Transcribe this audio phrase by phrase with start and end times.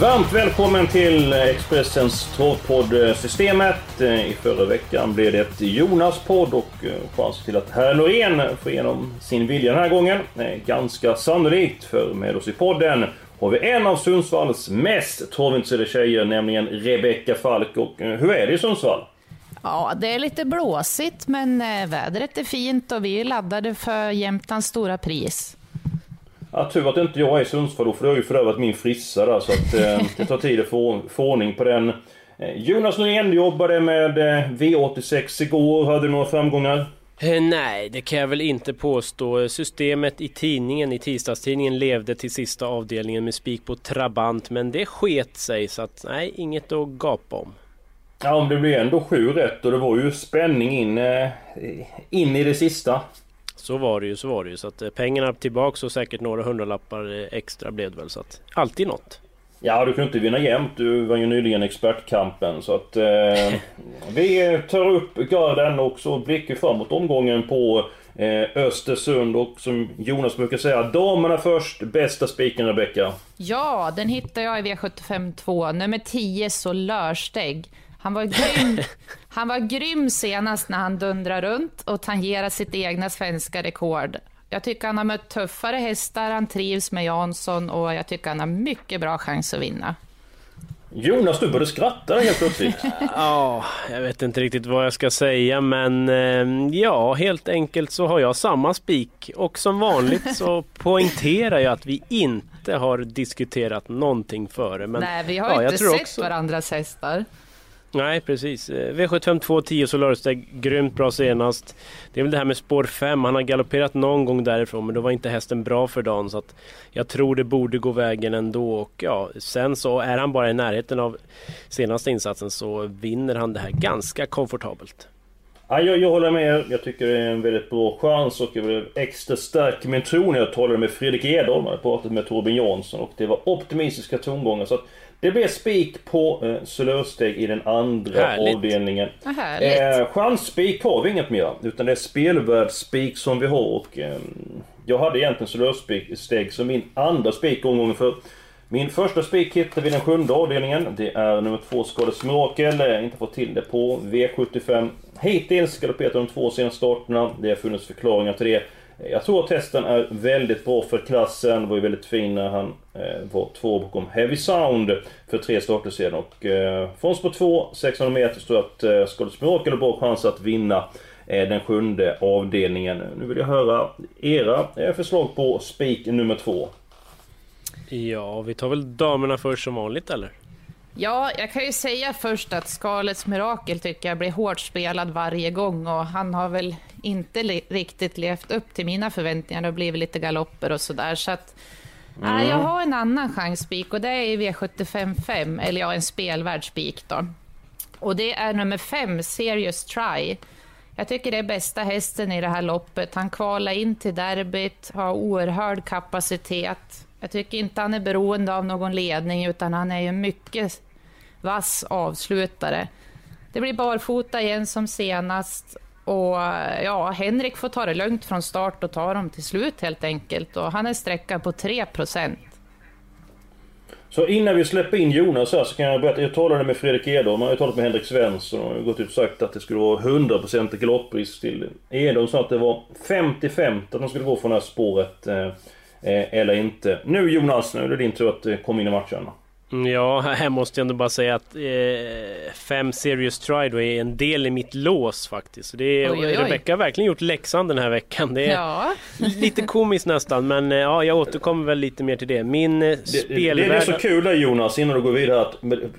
[0.00, 4.00] Varmt välkommen till Expressens trådpodd Systemet.
[4.00, 7.94] Eh, I förra veckan blev det Jonas podd och eh, chans alltså till att herr
[7.94, 10.18] Norén får igenom sin vilja den här gången.
[10.38, 13.04] Eh, ganska sannolikt, för med oss i podden
[13.40, 17.76] har vi en av Sundsvalls mest torvintresserade tjejer, nämligen Rebecka Falk.
[17.76, 19.04] Och hur är det i Sundsvall?
[19.62, 21.58] Ja, det är lite blåsigt, men
[21.88, 25.56] vädret är fint och vi är laddade för Jämtlands stora pris.
[26.56, 28.74] Ja, tur att inte jag är i Sundsvall då, för det har ju förövat min
[28.74, 31.92] frissa där, så att eh, det tar tid att få, få ordning på den.
[32.38, 35.84] Eh, Jonas Norén, du jobbade med eh, V86 igår.
[35.84, 36.86] Hade du några framgångar?
[37.20, 39.48] Eh, nej, det kan jag väl inte påstå.
[39.48, 44.86] Systemet i tidningen, i tisdagstidningen, levde till sista avdelningen med spik på Trabant, men det
[44.86, 47.54] sket sig, så att nej, inget att gapa om.
[48.22, 50.98] Ja, men det blev ändå sju rätt och det var ju spänning in,
[52.10, 53.00] in i det sista.
[53.64, 54.56] Så var det ju, så var det ju.
[54.56, 58.10] Så att eh, pengarna tillbaks och säkert några hundralappar eh, extra blev det väl.
[58.10, 59.20] Så att alltid något.
[59.60, 60.70] Ja, du kan inte vinna jämt.
[60.76, 62.62] Du var ju nyligen expertkampen.
[62.62, 63.54] Så att eh,
[64.14, 69.36] vi tar upp garden och så blickar framåt omgången på eh, Östersund.
[69.36, 71.82] Och som Jonas brukar säga, damerna först.
[71.82, 73.12] Bästa spiken Rebecka.
[73.36, 75.72] Ja, den hittar jag i V75 2.
[75.72, 77.70] Nummer 10, så Lörsteg.
[77.98, 78.78] Han var, grym,
[79.34, 84.16] han var grym senast när han dundrade runt och tangerade sitt egna svenska rekord.
[84.50, 88.40] Jag tycker han har mött tuffare hästar, han trivs med Jansson och jag tycker han
[88.40, 89.94] har mycket bra chans att vinna.
[90.92, 92.76] Jonas, du började skratta helt plötsligt.
[93.14, 98.06] ja, jag vet inte riktigt vad jag ska säga men eh, ja, helt enkelt så
[98.06, 103.88] har jag samma spik och som vanligt så poängterar jag att vi inte har diskuterat
[103.88, 104.86] någonting före.
[104.86, 106.20] Men, Nej, vi har ja, inte sett också...
[106.20, 107.24] varandras hästar.
[107.94, 108.70] Nej precis.
[108.70, 111.76] V75 2 10 Solarsteg, grymt bra senast.
[112.12, 114.94] Det är väl det här med spår 5, han har galopperat någon gång därifrån men
[114.94, 116.54] då var inte hästen bra för dagen så att
[116.90, 120.54] jag tror det borde gå vägen ändå och ja, sen så är han bara i
[120.54, 121.16] närheten av
[121.68, 125.08] senaste insatsen så vinner han det här ganska komfortabelt.
[125.68, 128.64] Ja, jag, jag håller med Jag tycker det är en väldigt bra chans och jag
[128.64, 131.66] blev extra stark i min tro när jag talade med Fredrik Edholm.
[131.66, 134.64] Jag pratat med Torbjörn Jansson och det var optimistiska tongångar.
[134.64, 134.84] Så att
[135.20, 138.56] det blev spik på eh, Solörsteg i den andra härligt.
[138.56, 139.08] avdelningen.
[139.60, 141.52] Eh, chansspik har vi inget mer.
[141.62, 143.66] Utan det är spelvärldsspik som vi har.
[143.66, 144.16] Och, eh,
[144.86, 148.14] jag hade egentligen Solörsteg som min andra spik omgången för
[148.68, 150.86] min första spik hittar vi i den sjunde avdelningen.
[150.96, 152.78] Det är nummer två Skades Mirakel.
[152.78, 154.88] Jag har inte fått till det på V75.
[155.20, 157.30] Hittills galopperat de två senaste starterna.
[157.40, 158.62] Det har funnits förklaringar till det.
[159.10, 161.60] Jag tror att testen är väldigt bra för klassen.
[161.60, 164.90] Det var ju väldigt fin när han eh, var två bakom Heavy Sound
[165.30, 166.14] för tre starter sedan.
[166.14, 170.24] Och eh, från spår 2, 600 meter, står att eh, Skådis Mirakel har bra chans
[170.24, 170.84] att vinna
[171.26, 173.02] eh, den sjunde avdelningen.
[173.18, 173.88] Nu vill jag höra
[174.20, 176.68] era eh, förslag på spik nummer två.
[177.88, 180.30] Ja, vi tar väl damerna först som vanligt eller?
[180.96, 185.50] Ja, jag kan ju säga först att Skalets Mirakel tycker jag blir hårt spelad varje
[185.50, 189.62] gång och han har väl inte riktigt levt upp till mina förväntningar.
[189.62, 191.14] Det har blivit lite galopper och sådär.
[191.14, 191.54] Så att,
[192.16, 192.36] mm.
[192.36, 196.64] äh, jag har en annan chansspik och det är i V75 eller ja, en spelvärd
[196.66, 197.26] spik då.
[197.98, 200.36] Och det är nummer 5, Serious Try.
[200.96, 203.14] Jag tycker det är bästa hästen i det här loppet.
[203.14, 207.06] Han kvalar in till derbyt, har oerhörd kapacitet.
[207.20, 210.82] Jag tycker inte han är beroende av någon ledning, utan han är ju mycket
[211.40, 212.88] vass avslutare.
[213.52, 216.36] Det blir barfota igen som senast och
[216.84, 220.56] ja, Henrik får ta det lugnt från start och ta dem till slut helt enkelt.
[220.56, 222.36] Och han är sträckad på 3%
[224.10, 226.22] Så innan vi släpper in Jonas här så kan jag berätta.
[226.22, 229.14] Jag talade med Fredrik Edholm, jag har talat med Henrik Svensson och gått ut och
[229.14, 234.00] sagt att det skulle vara 100% galopprisk till Edholm sa att det var 50-50 att
[234.00, 235.46] de skulle gå från det här spåret eh,
[236.02, 236.98] eh, eller inte.
[237.04, 239.26] Nu Jonas, nu är det din tur att eh, komma in i matchen.
[239.74, 244.00] Mm, Ja, här måste jag ändå bara säga att eh, fem Serious Try då är
[244.00, 245.70] en del i mitt lås faktiskt.
[245.70, 246.36] Så Det är, Oj, oj, oj.
[246.44, 248.34] Rebecca har verkligen gjort läxan den här veckan.
[248.34, 248.94] Det är Ja,
[249.36, 252.44] lite komiskt nästan, men eh, ja, jag återkommer väl lite mer till det.
[252.44, 253.56] Min eh, det, spelvärld...
[253.70, 255.54] det är så kul där Jonas, innan du går vidare, att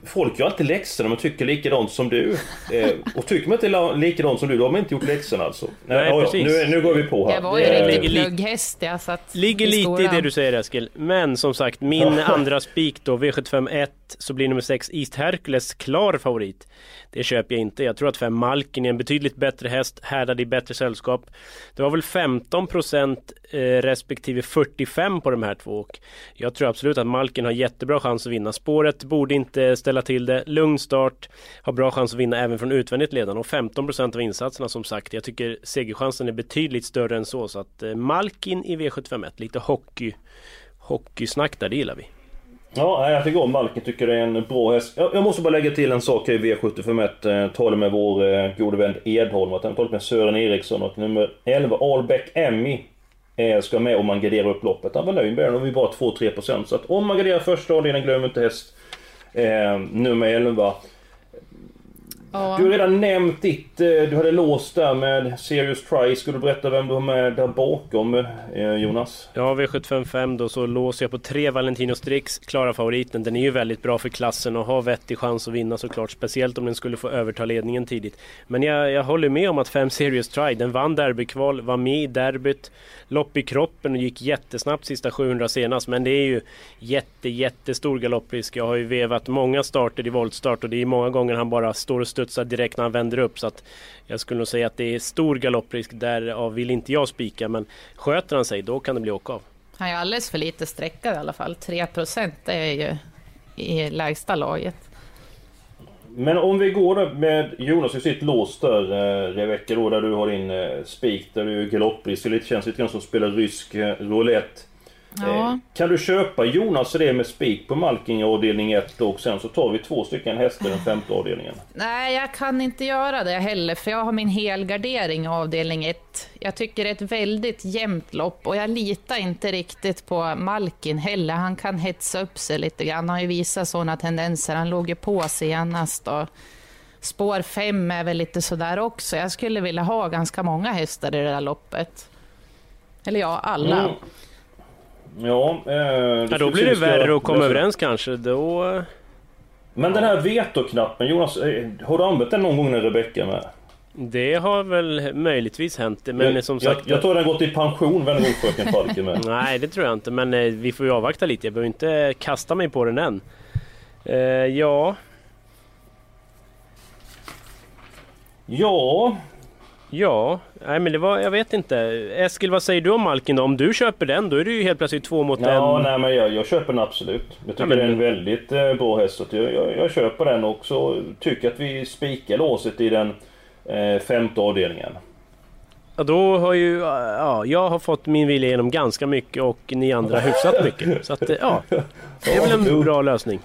[0.05, 2.37] folk gör alltid läxorna men tycker likadant som du.
[2.73, 5.67] Eh, och tycker man inte likadant som du, då har man inte gjort läxorna alltså.
[5.85, 6.45] Nej, ja, ja, precis.
[6.45, 7.35] nu, nu går vi på här.
[7.35, 10.53] jag var ju Eh, riktigt ligger- plugghäst jag satt Ligger lite i det du säger
[10.53, 10.89] Eskil.
[10.93, 13.15] Men som sagt, min andra spik då,
[13.69, 16.67] V751, så blir nummer 6 East Hercules klar favorit.
[17.11, 17.83] Det köper jag inte.
[17.83, 21.31] Jag tror att 5 Malkin är en betydligt bättre häst, härdad i bättre sällskap.
[21.75, 23.17] Det var väl 15%
[23.49, 25.79] eh, respektive 45 på de här två.
[25.79, 25.99] Och
[26.33, 28.53] jag tror absolut att Malkin har jättebra chans att vinna.
[28.53, 30.43] Spåret borde inte ställa till det.
[30.45, 31.29] Lugn start,
[31.61, 33.39] har bra chans att vinna även från utvändigt ledande.
[33.39, 35.13] Och 15% av insatserna som sagt.
[35.13, 37.47] Jag tycker segerchansen är betydligt större än så.
[37.47, 40.15] Så att eh, Malkin i V751, lite hockey,
[40.77, 42.07] hockeysnack där, det gillar vi.
[42.77, 44.93] Ja, jag tycker om Malkin, tycker det är en bra häst.
[44.97, 47.43] Jag, jag måste bara lägga till en sak i V751.
[47.43, 50.97] Eh, talar med vår eh, gode vän Edholm, att han talar med Sören Eriksson och
[50.97, 52.79] nummer 11 Albeck Emmy
[53.35, 54.95] eh, ska med om man garderar upp loppet.
[54.95, 57.73] Han var nöjd med den och vi bara 2-3% så att om man garderar första
[57.73, 58.75] avdelningen, glöm inte häst
[59.33, 60.73] eh, nummer 11.
[62.31, 62.55] Ja.
[62.57, 66.15] Du har redan nämnt ditt, eh, du hade låst där med Serious Try.
[66.15, 68.13] Skulle du berätta vem du har med där bakom
[68.53, 69.29] eh, Jonas?
[69.33, 73.23] Ja, V755 då så låser jag på tre Valentino Strix, klara favoriten.
[73.23, 76.11] Den är ju väldigt bra för klassen och har vettig chans att vinna såklart.
[76.11, 78.17] Speciellt om den skulle få överta ledningen tidigt.
[78.47, 82.03] Men jag, jag håller med om att 5 Serious Try, den vann derbykval, var med
[82.03, 82.71] i derbyt,
[83.07, 85.87] lopp i kroppen och gick jättesnabbt sista 700 senast.
[85.87, 86.41] Men det är ju
[86.79, 88.55] jätte, jättestor galopprisk.
[88.55, 91.73] Jag har ju vevat många starter i voltstart och det är många gånger han bara
[91.73, 93.39] står och studsar direkt när han vänder upp.
[93.39, 93.63] Så att
[94.07, 95.91] jag skulle nog säga att det är stor galopprisk.
[95.93, 99.41] Därav vill inte jag spika, men sköter han sig då kan det bli åka av.
[99.77, 101.55] Han är alldeles för lite sträckad i alla fall.
[101.55, 102.95] 3 procent är ju
[103.63, 104.75] i lägsta laget.
[106.17, 110.01] Men om vi går där med Jonas i sitt lås där, eh, Rebecka då, där
[110.01, 112.23] du har din eh, spik, där du är galopprisk.
[112.23, 114.61] Det lite- känns lite grann som att spela rysk eh, roulette.
[115.21, 115.51] Ja.
[115.51, 119.39] Eh, kan du köpa Jonas det med spik på Malking i avdelning 1 och sen
[119.39, 121.55] så tar vi två stycken hästar i den femte avdelningen?
[121.73, 126.29] Nej, jag kan inte göra det heller, för jag har min helgardering i avdelning 1.
[126.39, 130.97] Jag tycker det är ett väldigt jämnt lopp och jag litar inte riktigt på Malkin
[130.97, 131.33] heller.
[131.33, 132.95] Han kan hetsa upp sig lite grann.
[132.95, 134.55] Han har ju visat sådana tendenser.
[134.55, 136.27] Han låg ju på senast och
[137.01, 139.17] spår 5 är väl lite sådär också.
[139.17, 142.09] Jag skulle vilja ha ganska många hästar i det där loppet.
[143.05, 143.79] Eller ja, alla.
[143.79, 143.95] Mm.
[145.17, 145.75] Ja, eh,
[146.31, 148.15] Ja, då blir det värre att komma överens kanske.
[148.15, 148.81] Då...
[149.73, 153.45] Men den här vetoknappen Jonas, eh, har du använt den någon gång när Rebecka med?
[153.93, 155.99] Det har väl möjligtvis hänt.
[156.05, 156.81] Men jag, som sagt...
[156.85, 159.21] jag, jag tror den gått i pension, vän god fröken Falken med.
[159.25, 160.11] Nej, det tror jag inte.
[160.11, 161.47] Men eh, vi får ju avvakta lite.
[161.47, 163.21] Jag behöver inte kasta mig på den än.
[164.05, 164.95] Eh, ja,
[168.45, 169.17] Ja,
[169.99, 170.39] ja.
[170.67, 171.19] Nej, men det var...
[171.19, 171.77] Jag vet inte.
[172.17, 173.43] Eskil, vad säger du om Malkin då?
[173.43, 175.83] Om du köper den, då är det ju helt plötsligt två mot Ja, en.
[175.83, 177.21] nej men jag, jag köper den absolut.
[177.47, 179.21] Jag tycker Ja, men- det är en väldigt eh, bra häst.
[179.29, 181.01] Jag, jag, jag köper den också.
[181.19, 183.13] Tycker att vi spikar låset i den
[183.65, 184.91] eh, femte avdelningen.
[185.97, 186.77] Ja, då har ju...
[186.79, 191.05] Ja, jag har fått min vilja igenom ganska mycket och ni andra hyfsat mycket.
[191.05, 191.63] Så att, eh, ja.
[191.69, 193.39] Det är väl en bra lösning.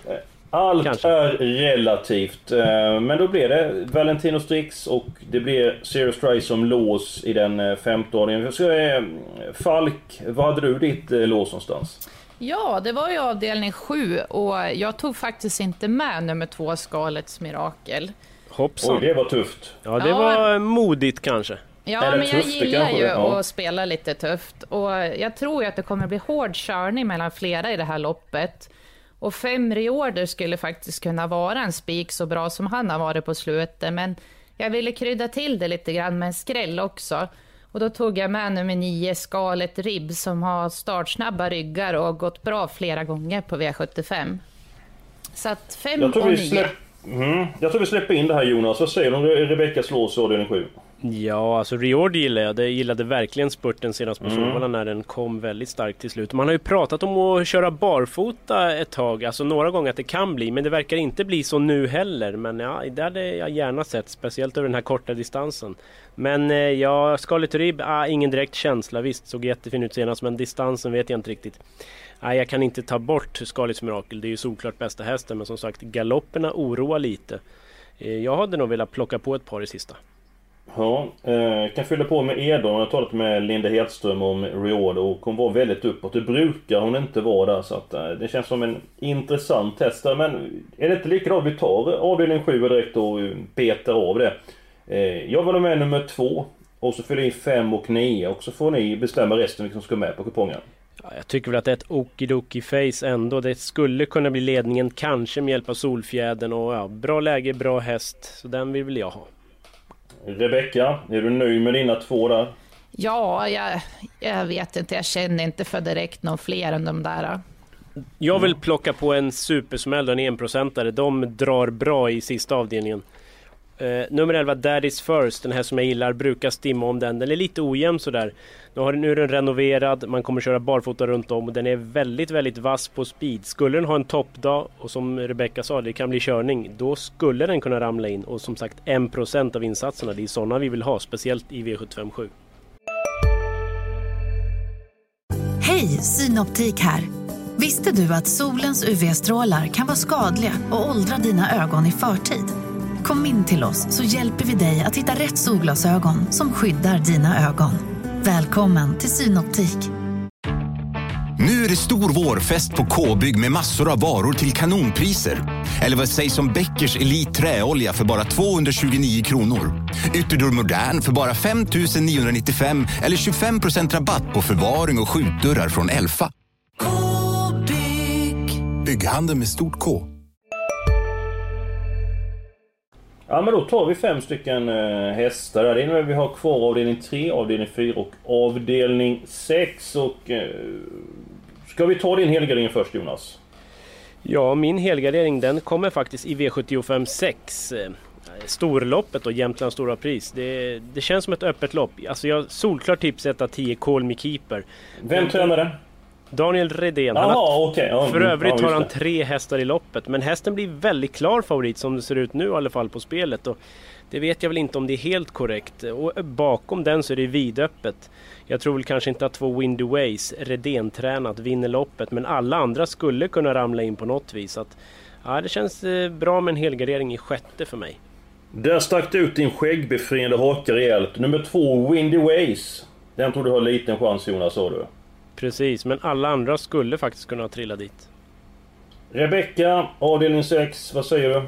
[0.51, 1.09] Allt Kanske.
[1.09, 2.53] är relativt.
[2.53, 7.33] eh, Men då blir det Valentino Strix och det blir Serious Try som lås i
[7.33, 8.53] den eh, femte avdelningen.
[8.53, 9.03] Så, eh,
[9.55, 12.09] Falk, var hade du ditt lås någonstans?
[12.39, 17.41] Ja, det var ju avdelning 7 och jag tog faktiskt inte med nummer två, Skalets
[17.41, 18.13] Mirakel.
[18.49, 18.95] Hoppsan.
[18.97, 19.75] Oj, det var tufft.
[19.83, 20.19] Ja, det Ja.
[20.19, 21.59] var modigt kanske.
[21.85, 23.39] Ja, det men jag gillar ju ja.
[23.39, 24.63] att spela lite tufft.
[24.63, 27.99] Och jag tror ju att det kommer bli hård körning mellan flera i det här
[27.99, 28.71] loppet.
[29.21, 33.25] Och fem reorder skulle faktiskt kunna vara en spik så bra som han har varit
[33.25, 33.93] på slutet.
[33.95, 34.17] Men
[34.57, 37.29] jag ville krydda till det lite grann med en skräll också.
[37.73, 42.43] Och då tog jag med nummer nio, Skalet Ribb, som har startsnabba ryggar och gått
[42.43, 44.39] bra flera gånger på V75.
[45.35, 46.49] Så att fem Jag tror, och vi nio.
[46.49, 46.71] släpp...
[47.07, 48.81] mm, jag tror vi släpper in det här Jonas.
[48.81, 50.67] Vad säger du om Re- Rebeckas lås i avdelning 7?
[51.03, 52.57] Ja, alltså Riord gillar jag.
[52.57, 54.37] Det gillade verkligen spurten senast på Mm.
[54.39, 56.33] Solvalla när den kom väldigt starkt till slut.
[56.33, 60.03] Man har ju pratat om att köra barfota ett tag, alltså några gånger att det
[60.03, 62.37] kan bli, men det verkar inte bli så nu heller.
[62.37, 65.75] Men ja, det hade jag gärna sett, speciellt över den här korta distansen.
[66.15, 69.01] Men eh, ja, Scarlet Rib, ah, ingen direkt känsla.
[69.01, 71.59] Visst, såg jättefin ut senast, men distansen vet jag inte riktigt.
[72.21, 74.21] Nej, jag kan inte ta bort Scarlets Mirakel.
[74.21, 77.39] Det är ju såklart bästa hästen, men som sagt galopperna oroar lite.
[77.99, 79.97] Eh, Jag hade nog velat plocka på ett par i sista.
[80.77, 82.73] Ja, jag kan fylla på med Edon.
[82.73, 86.13] Jag har talat med Linda Hedström om Reord och hon var väldigt uppåt.
[86.13, 90.03] Det brukar hon inte vara där så att eh, det känns som en intressant test
[90.03, 90.15] där.
[90.15, 91.47] Men är det inte likadant?
[91.47, 94.33] Vi tar avdelning 7 direkt och eh, betar av det.
[95.29, 96.45] Jag vill ha med nummer 2
[96.81, 99.83] och så fyller in 5 och 9 och så får ni bestämma resten vilka som
[99.83, 100.61] ska med på kupongen.
[101.03, 103.41] Ja, jag tycker väl att det är ett okidoki face ändå.
[103.41, 107.79] Det skulle kunna bli ledningen, kanske med hjälp av Solfjädern och ja, bra läge, bra
[107.79, 108.25] häst.
[108.25, 109.27] Så den vill väl jag ha.
[110.27, 112.53] Rebecka, är du nöjd med dina två där?
[112.91, 113.81] Ja, jag,
[114.21, 114.95] jag vet inte.
[114.95, 117.41] Jag känner inte för direkt någon fler än de där.
[118.19, 120.91] Jag vill plocka på en supersmäll, en enprocentare.
[120.91, 123.03] De drar bra i sista avdelningen.
[123.81, 127.19] Eh, nummer 11, Daddy's First, den här som jag gillar, brukar stimma om den.
[127.19, 128.33] Den är lite ojämn sådär.
[128.75, 131.77] Nu, har, nu är den renoverad, man kommer köra barfota runt om och den är
[131.77, 133.47] väldigt, väldigt vass på speed.
[133.47, 137.47] Skulle den ha en toppdag och som Rebecca sa, det kan bli körning, då skulle
[137.47, 138.25] den kunna ramla in.
[138.25, 142.29] Och som sagt, 1% av insatserna, det är sådana vi vill ha, speciellt i V757.
[145.63, 147.03] Hej, Synoptik här!
[147.57, 152.60] Visste du att solens UV-strålar kan vara skadliga och åldra dina ögon i förtid?
[153.11, 157.49] Kom in till oss så hjälper vi dig att hitta rätt solglasögon som skyddar dina
[157.49, 157.71] ögon.
[158.23, 159.77] Välkommen till Synoptik.
[161.39, 165.65] Nu är det stor vårfest på K-bygg med massor av varor till kanonpriser.
[165.83, 169.89] Eller vad sägs om Bäckers Elite Träolja för bara 229 kronor?
[170.15, 171.67] Ytterdörr Modern för bara 5
[172.01, 176.33] 995 eller 25% rabatt på förvaring och skjutdörrar från Elfa.
[176.81, 178.63] K-bygg.
[178.85, 180.20] Bygghandeln med stort K.
[183.33, 185.75] Ja men då tar vi fem stycken eh, hästar där.
[185.75, 189.97] Det innebär vi har kvar avdelning 3, avdelning 4 och avdelning 6.
[189.97, 190.51] Och, eh,
[191.67, 193.39] ska vi ta din helgardering först Jonas?
[194.23, 197.73] Ja, min helgardering den kommer faktiskt i V75 6.
[197.73, 197.91] Eh,
[198.45, 200.33] storloppet och Jämtlands stora pris.
[200.33, 201.91] Det, det känns som ett öppet lopp.
[202.09, 204.65] Alltså jag solklart tips 1 10 Call Me Keeper.
[205.03, 205.69] Vem tränar den?
[206.31, 207.17] Daniel Redén.
[207.17, 207.89] Jaha, har, okay.
[207.89, 210.09] ja, för övrigt ja, har han tre hästar i loppet.
[210.09, 213.01] Men hästen blir väldigt klar favorit som det ser ut nu i alla fall på
[213.01, 213.47] spelet.
[213.47, 213.59] Och
[214.11, 215.83] det vet jag väl inte om det är helt korrekt.
[215.83, 218.11] Och bakom den så är det vidöppet.
[218.47, 222.11] Jag tror väl kanske inte att två Windy Ways, Redén-tränat, vinner loppet.
[222.11, 224.53] Men alla andra skulle kunna ramla in på något vis.
[224.53, 224.77] Så att,
[225.25, 228.01] ja, det känns eh, bra med en helgardering i sjätte för mig.
[228.53, 231.19] Där stack du ut din skäggbefriande haka rejält.
[231.19, 232.87] Nummer två, Windy Ways.
[233.15, 234.87] Den tror du har liten chans Jonas, sa du?
[235.41, 238.09] Precis, men alla andra skulle faktiskt kunna trilla dit.
[239.13, 241.43] Rebecka, avdelning 6, vad säger du?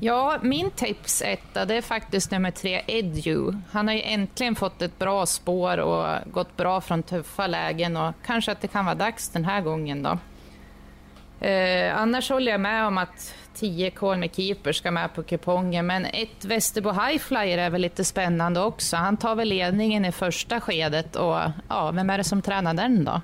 [0.00, 3.52] Ja, min tips etta, det är faktiskt nummer tre, Edu.
[3.70, 8.14] Han har ju äntligen fått ett bra spår och gått bra från tuffa lägen och
[8.26, 10.18] kanske att det kan vara dags den här gången då.
[11.42, 15.86] Eh, annars håller jag med om att 10 Call med Keeper ska med på kupongen,
[15.86, 18.96] men ett Västerbo Highflyer är väl lite spännande också.
[18.96, 21.36] Han tar väl ledningen i första skedet och
[21.68, 23.20] ja, vem är det som tränar den då?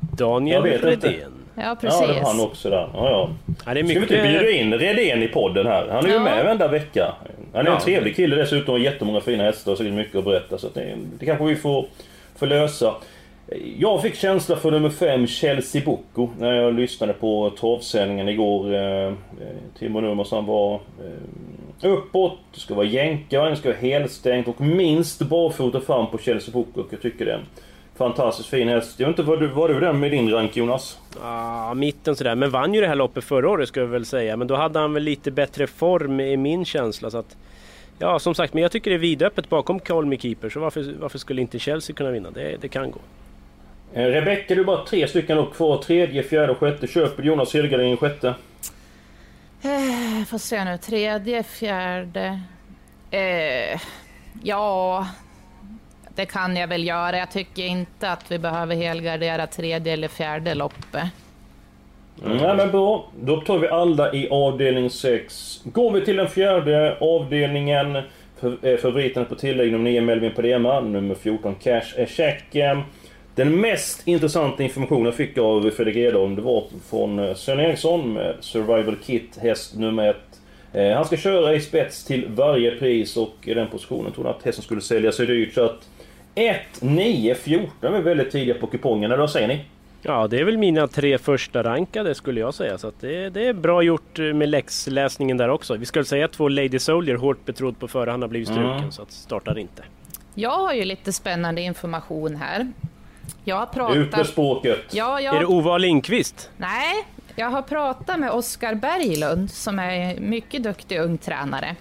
[0.00, 1.32] Daniel Redén.
[1.54, 2.00] Ja, precis.
[2.00, 2.90] Ja, det var han också där.
[2.94, 3.30] Ja, ja.
[3.66, 4.04] Ja, det är mycket...
[4.04, 5.88] Ska vi inte bjuda in Redén i podden här?
[5.88, 6.20] Han är ju Ja.
[6.20, 7.14] med varenda vecka.
[7.54, 10.58] Han är en trevlig kille dessutom och jättemånga fina hästar och säkert mycket att berätta.
[10.58, 11.86] Så det, det kanske vi får,
[12.36, 12.94] får lösa.
[13.78, 18.74] Jag fick känsla för nummer 5, Chelsea Bocco, när jag lyssnade på torvsändningen igår.
[18.74, 19.12] Eh, eh
[19.78, 20.74] Timo Nurmosson var
[21.82, 26.18] eh, uppåt, det ska vara jänkare, det ska vara helstängt och minst barfota fram på
[26.18, 26.84] Chelsea Bocco.
[26.90, 27.46] Jag tycker det är en
[27.96, 29.00] fantastiskt fin häst.
[29.00, 30.98] Jag vet inte, var du, var du den med din rank Jonas?
[31.22, 34.36] Ah, mitten sådär, men vann ju det här loppet förra året ska jag väl säga.
[34.36, 37.10] Men då hade han väl lite bättre form i min känsla.
[37.10, 37.36] Så att,
[37.98, 40.48] ja, som sagt, men jag tycker det är vidöppet bakom Call Me Keeper.
[40.48, 42.30] Så varför, varför skulle inte Chelsea kunna vinna?
[42.30, 42.98] Det, det kan gå.
[43.94, 45.78] Eh, Rebecka, du är bara tre stycken upp kvar.
[45.78, 46.86] Tredje, fjärde och sjätte.
[46.86, 48.34] Köper Jonas Helgardin i sjätte?
[49.62, 52.40] Eh, får se nu, tredje, fjärde...
[53.10, 53.80] Eh,
[54.42, 55.06] ja,
[56.14, 57.18] det kan jag väl göra.
[57.18, 61.04] Jag tycker inte att vi behöver helgardera tredje eller fjärde loppet.
[62.24, 62.38] Mm.
[62.38, 63.08] Ja, men bra.
[63.20, 65.60] Då tar vi alla i avdelning 6.
[65.64, 67.96] Går vi till den fjärde avdelningen.
[68.62, 70.80] Eh, favoriten på tillägg nummer 9 Melvin Padema.
[70.80, 72.54] Nummer 14 Cash är check.
[72.54, 72.80] Eh,
[73.34, 78.12] Den mest intressanta informationen jag fick av Fredrik Edholm det var från eh, Sven Eriksson
[78.12, 80.16] med Survival Kit, häst nummer 1.
[80.72, 84.38] Eh, Han ska köra i spets till varje pris och i den positionen trodde han
[84.38, 85.54] att hästen skulle sälja sig dyrt.
[85.54, 85.88] Så att
[86.34, 89.64] 1, 9, 14 är väldigt tidiga på kupongen, eller vad säger ni?
[90.02, 92.78] Ja, det är väl mina tre första rankade skulle jag säga.
[92.78, 95.76] Så att det, det är bra gjort eh, med läxläsningen där också.
[95.76, 98.78] Vi skulle säga att två Lady Soldier, hårt betrodd på förhand, har blivit struken.
[98.78, 98.92] Mm.
[98.92, 99.84] Så att startar inte.
[100.34, 102.72] Jag har ju lite spännande information här.
[103.44, 103.96] Jag har pratat...
[103.96, 104.80] Ut med språket!
[104.90, 105.50] Ja, Är det jag...
[105.50, 106.50] Ova Lindqvist?
[106.56, 111.76] Nej, jag har pratat med Oskar Berglund som är mycket duktig ung tränare.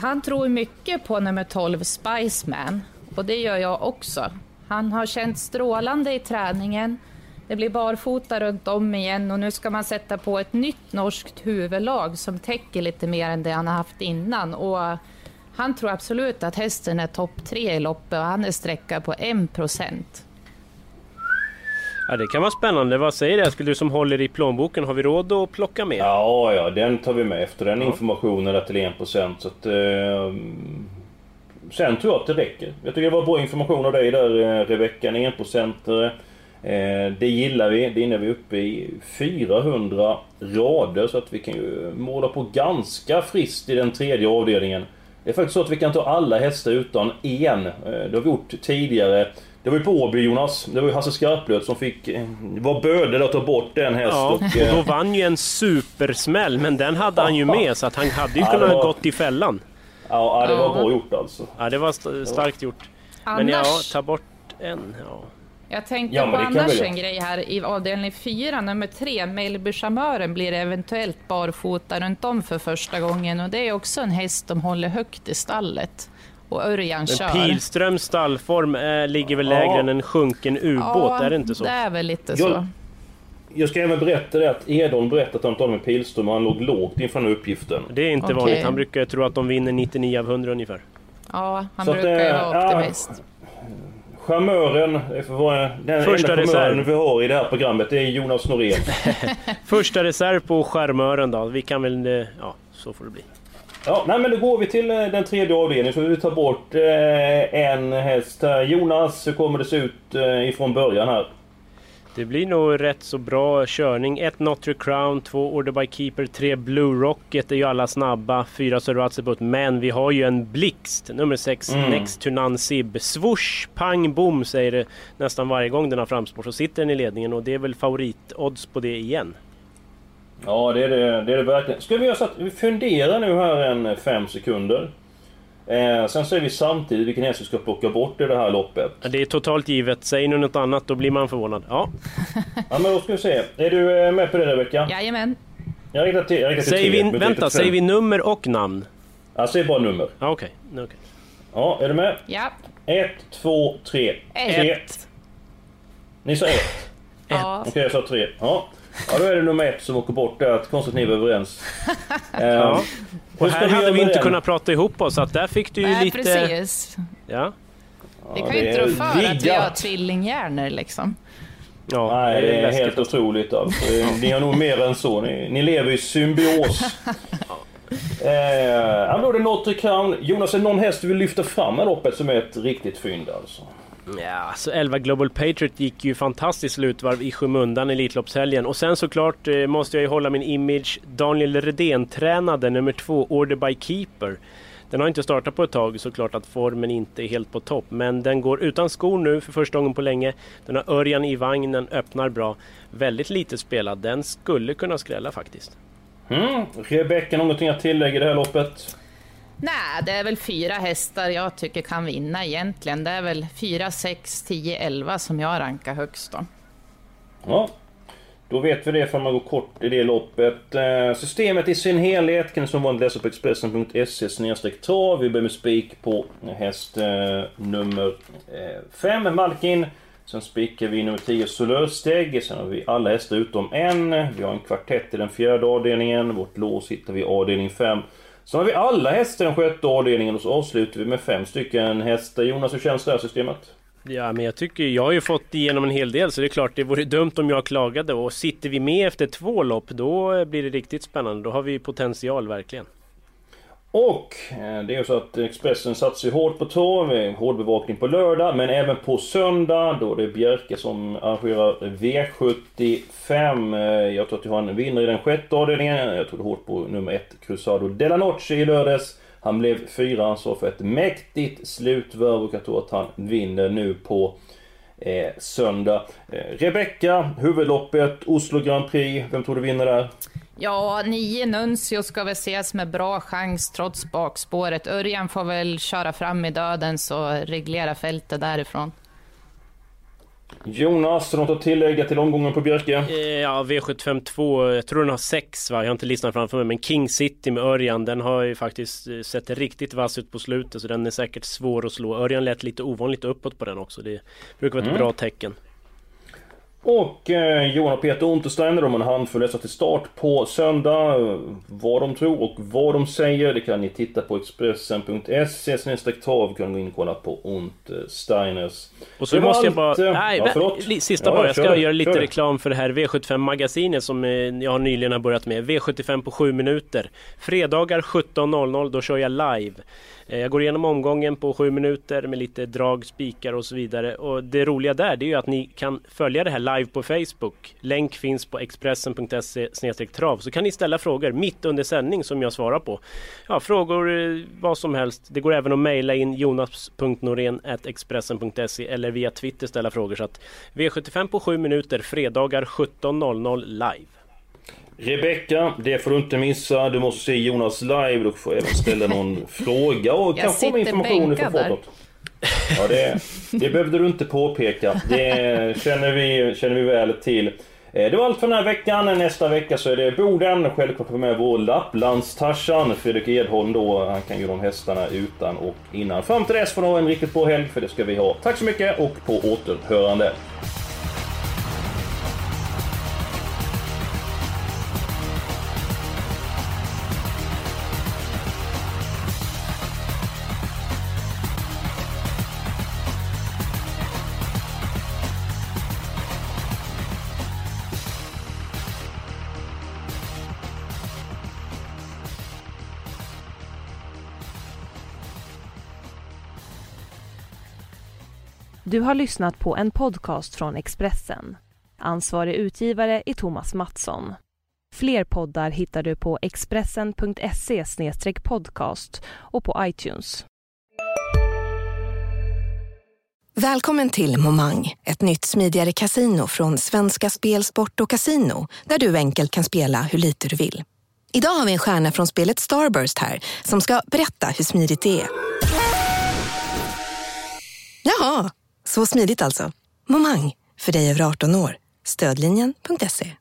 [0.00, 2.82] Han tror mycket på nummer 12 Spiceman
[3.16, 4.30] och det gör jag också.
[4.68, 6.98] Han har känt strålande i träningen.
[7.46, 11.46] Det blir barfota runt om igen och nu ska man sätta på ett nytt norskt
[11.46, 14.54] huvudlag som täcker lite mer än det han har haft innan.
[14.54, 14.98] Och
[15.56, 19.12] han tror absolut att hästen är topp tre i loppet och han är sträckad på
[19.12, 20.24] 1 procent.
[22.08, 22.98] Ja, det kan vara spännande.
[22.98, 23.50] Vad säger det?
[23.50, 25.98] Skulle du som håller i plånboken, har vi råd att plocka med?
[25.98, 27.86] Ja, ja, den tar vi med efter den ja.
[27.86, 29.34] informationen där till 1%.
[29.38, 30.34] Så att, eh,
[31.70, 32.72] sen tror jag att det räcker.
[32.84, 35.08] Jag tycker det var bra information av dig där eh, Rebecka.
[35.08, 35.72] En 1%
[36.62, 37.90] eh, Det gillar vi.
[37.90, 43.22] Det innebär vi uppe i 400 rader så att vi kan ju måla på ganska
[43.22, 44.84] friskt i den tredje avdelningen.
[45.24, 47.66] Det är faktiskt så att vi kan ta alla hästar utan en.
[47.66, 49.28] Eh, det har vi gjort tidigare.
[49.62, 50.64] Det var ju på Åby Jonas.
[50.64, 54.12] Det var ju Hasse Skarplöt som fick eh, vara bödel att ta bort den häst.
[54.12, 57.86] Ja, och, och då vann ju en supersmäll, men den hade han ju med så
[57.86, 58.82] att han hade ju kunnat var...
[58.82, 59.60] gått i fällan.
[60.08, 61.46] Ja, det var bra gjort alltså.
[61.58, 62.88] Ja, det var starkt gjort.
[63.24, 64.22] Men ja, ta bort
[64.58, 64.94] en.
[65.06, 65.22] Ja.
[65.68, 69.72] Jag tänkte ja, på annars en grej här i avdelning 4, nummer 3, Melby
[70.28, 74.60] blir eventuellt barfota runt om för första gången och det är också en häst de
[74.60, 76.10] håller högt i stallet.
[76.52, 77.28] Och Örjan kör.
[77.28, 79.78] Pilströms stallform är, ligger väl lägre ja.
[79.78, 81.64] än en sjunken ubåt, ja, är det inte så?
[81.64, 82.48] det är väl lite så.
[82.48, 82.66] Jag,
[83.54, 86.44] jag ska även berätta det att Edholm berättat att han talade med Pilström och han
[86.44, 87.82] låg lågt inför den uppgiften.
[87.90, 88.36] Det är inte okay.
[88.36, 90.80] vanligt, han brukar tro att de vinner 99 av 100 ungefär.
[91.32, 93.10] Ja, han så brukar ju vara optimist.
[93.16, 93.24] Ja,
[94.26, 95.00] Charmören,
[95.84, 98.80] den Första enda charmören vi har i det här programmet, det är Jonas Norén.
[99.64, 101.44] Första reserv på charmören då.
[101.44, 102.06] Vi kan väl...
[102.06, 103.22] Eh, ja, så får det bli.
[103.86, 106.74] Ja, nej men då går vi till eh, den tredje avdelningen så vi tar bort
[106.74, 108.62] eh, en häst här.
[108.62, 111.26] Jonas, hur kommer det se ut eh, ifrån början här?
[112.14, 114.18] Det blir nog rätt så bra körning.
[114.18, 118.80] 1 Notre Crown, 2 Order by Keeper, 3 Blue Rocket är ju alla snabba, 4
[118.80, 119.40] Suratsebut.
[119.40, 121.90] Men vi har ju en blixt, nummer 6, mm.
[121.90, 122.96] Next to None Sib.
[123.00, 124.84] Swoosh, pang, boom säger det
[125.16, 126.42] nästan varje gång den har framspår.
[126.42, 129.34] Så sitter den i ledningen och det är väl favoritodds på det igen.
[130.46, 131.80] Ja, det är det, det, är det verkligen.
[131.80, 134.90] Ska vi göra så att vi funderar nu här en fem sekunder.
[135.66, 138.92] Eh, sen säger vi samtidigt vilken häst vi ska plocka bort i det här loppet.
[139.02, 140.04] Det är totalt givet.
[140.04, 141.64] Säg nu något annat, då blir man förvånad.
[141.68, 141.88] Ja.
[142.70, 143.42] ja men då ska vi se.
[143.56, 144.86] Är du eh, med på det Rebecka?
[144.90, 145.36] Jajamän.
[145.92, 148.84] Jag riktar till, jag riktar till säger vi, Vänta, säger vi nummer och namn?
[149.34, 150.08] Ja, säg bara nummer.
[150.18, 150.54] Ja, okej.
[150.72, 150.84] Okay.
[150.84, 150.96] okay.
[151.54, 152.16] Ja, är du med?
[152.26, 152.50] Ja.
[152.86, 154.16] Ett, två, tre.
[154.34, 155.08] Ett.
[156.22, 156.90] Ni sa ett?
[157.28, 157.58] Ja.
[157.60, 158.28] Okej, okay, jag sa tre.
[158.40, 158.68] Ja.
[159.12, 160.58] Ja, då är det nummer ett som åker bort där.
[160.70, 161.64] Konstigt att ni var överens.
[162.32, 162.40] ja.
[162.40, 162.84] Ehm,
[163.38, 164.22] och här hade vi inte den?
[164.22, 166.18] kunnat prata ihop oss, så att där fick du ju Nej, lite...
[166.18, 166.96] precis.
[167.26, 167.52] Ja.
[168.34, 171.16] Det kan ju inte rå för att vi har tvillinghjärnor liksom.
[171.86, 173.84] Ja, Nej, det är, det är helt otroligt alltså.
[174.20, 175.20] Ni har nog mer än så.
[175.20, 176.82] Ni, ni lever i symbios.
[178.20, 180.16] eh, då är det Notre Crown.
[180.20, 182.98] Jonas, är det någon häst du vill lyfta fram i loppet som är ett riktigt
[182.98, 183.62] fynd alltså?
[184.06, 188.66] Ja, så alltså 11 Global Patriot gick ju fantastiskt slutvarv i skymundan i Elitloppshelgen.
[188.66, 191.00] Och sen såklart eh, måste jag ju hålla min image.
[191.16, 194.36] Daniel Redén tränade nummer två, Order by Keeper.
[194.90, 197.84] Den har inte startat på ett tag såklart att formen inte är helt på topp.
[197.88, 200.32] Men den går utan skor nu för första gången på länge.
[200.66, 202.56] Den har Örjan i vagnen, öppnar bra.
[202.90, 203.98] Väldigt lite spelad.
[203.98, 205.78] Den skulle kunna skrälla faktiskt.
[206.28, 206.64] Mm.
[206.88, 208.96] Rebecka, någonting att tillägga i det här loppet?
[209.64, 213.04] Nej, det är väl fyra hästar jag tycker kan vinna egentligen.
[213.04, 216.44] Det är väl 4, 6, 10, 11 som jag rankar högst då.
[217.46, 217.68] Ja,
[218.48, 220.74] då vet vi det för man går kort i det loppet.
[220.74, 225.18] Eh, systemet i sin helhet kan ni som vanligt läsa på Expressen.se trav.
[225.18, 226.24] Vi börjar med spik på
[226.58, 228.06] häst eh, nummer
[228.52, 229.86] eh, 5, Malkin.
[230.24, 232.44] Sen spikar vi nummer 10 Solörsteg.
[232.44, 234.10] Sen har vi alla hästar utom en.
[234.10, 236.34] Vi har en kvartett i den fjärde avdelningen.
[236.34, 237.98] Vårt lås hittar vi i avdelning 5.
[238.44, 241.46] Så har vi alla hästar i den sjätte avdelningen och så avslutar vi med fem
[241.46, 242.42] stycken hästar.
[242.42, 243.74] Jonas, hur känns det här systemet?
[244.04, 246.48] Ja, men jag tycker, jag har ju fått igenom en hel del så det är
[246.48, 250.44] klart det vore dumt om jag klagade och sitter vi med efter två lopp då
[250.44, 251.42] blir det riktigt spännande.
[251.42, 252.86] Då har vi potential verkligen.
[253.92, 258.06] Och eh, det är ju så att Expressen satsar hårt på torv, hård bevakning på
[258.06, 263.76] lördag men även på söndag då det är Bjerke som arrangerar V75.
[263.76, 266.16] Eh, jag tror att vi har en vinnare i den sjätte avdelningen.
[266.16, 269.20] Jag trodde hårt på nummer ett Cruzado Delanoche i lördags.
[269.40, 273.68] Han blev fyra, han står för ett mäktigt slutvärv och jag tror att han vinner
[273.68, 274.34] nu på
[274.98, 276.02] eh, söndag.
[276.32, 279.26] Eh, Rebecka, huvudloppet, Oslo Grand Prix.
[279.32, 280.08] Vem tror du vinner där?
[280.64, 284.86] Ja, nio Nuncio ska väl ses med bra chans trots bakspåret.
[284.86, 288.92] Örjan får väl köra fram i döden så reglera fältet därifrån.
[290.64, 292.96] Jonas, något att tillägga till omgången på Björke?
[293.08, 295.78] Eh, Ja, V75 2, jag tror den har sex va?
[295.78, 299.06] Jag har inte listan framför mig, men King City med Örjan, den har ju faktiskt
[299.08, 302.16] eh, sett riktigt vass ut på slutet, så den är säkert svår att slå.
[302.16, 304.20] Örjan lät lite ovanligt uppåt på den också, det
[304.58, 304.98] brukar vara ett Mm.
[305.00, 305.54] bra tecken.
[306.84, 311.16] Och eh, Johan och Peter Untersteiner, de har en handfull hästar till start på söndag.
[311.66, 316.54] Vad de tror och vad de säger, det kan ni titta på Expressen.se snedstreck trav.
[316.54, 318.86] kan gå in och kolla på Untersteiners.
[319.18, 320.06] Och så måste jag bara...
[320.06, 321.02] eh, Nej, ja, förlåt.
[321.02, 321.46] sista Ja, bara.
[321.46, 324.80] Jag kör ska det, göra lite kör reklam för det här V75-magasinet som eh, jag
[324.80, 325.70] nyligen har börjat med.
[325.70, 327.10] V75 på 7 minuter.
[327.40, 329.74] Fredagar 17.00, då kör jag live.
[330.32, 334.14] Eh, jag går igenom omgången på sju minuter med lite drag, spikar och så vidare.
[334.14, 337.02] Och det roliga där, det är ju att ni kan följa det här live på
[337.02, 337.76] Facebook.
[337.80, 340.38] Länk finns på expressen.se trav.
[340.38, 343.00] Så kan ni ställa frågor mitt under sändning som jag svarar på.
[343.48, 345.26] Ja, frågor, eh, vad som helst.
[345.28, 350.14] Det går även att mejla in jonas.norén.expressen.se eller via Twitter ställa frågor.
[350.14, 350.40] Så att
[350.74, 354.21] V75 på sju minuter, fredagar 17.00 live.
[355.04, 356.88] Rebecka, det får du inte missa.
[356.90, 358.18] Du måste se Jonas live.
[358.18, 361.68] Du får även ställa någon fråga och Jag kanske få sitter information ifrån där.
[361.68, 361.88] Fortnite.
[362.78, 363.18] Ja, det,
[363.50, 365.00] det behövde du inte påpeka.
[365.08, 367.46] Det känner vi, känner vi väl till.
[367.92, 369.18] Eh, Det var allt för den här veckan.
[369.18, 370.70] Nästa vecka så är det Boden.
[370.76, 372.94] Självklart får vi med vår Lapplandstarsan.
[372.96, 374.04] Fredrik Edholm då.
[374.04, 376.22] Han kan ju de hästarna utan och innan.
[376.22, 378.34] Fram till dess får ni ha en riktigt bra helg, för det ska vi ha.
[378.42, 380.32] Tack så mycket och på återhörande.
[408.84, 411.56] Du har lyssnat på en podcast från Expressen.
[411.98, 414.34] Ansvarig utgivare är Thomas Mattsson.
[414.94, 417.84] Fler poddar hittar du på expressen.se
[418.44, 420.44] podcast och på iTunes.
[423.54, 429.16] Välkommen till Momang, ett nytt smidigare kasino från Svenska Spel, Sport och Casino där du
[429.16, 430.84] enkelt kan spela hur lite du vill.
[431.32, 435.20] Idag har vi en stjärna från spelet Starburst här som ska berätta hur smidigt det
[435.20, 435.28] är.
[438.04, 438.50] Jaha,
[438.94, 439.72] så smidigt alltså.
[440.08, 441.76] Momang, för dig över 18 år.
[442.04, 443.26] Stödlinjen.se.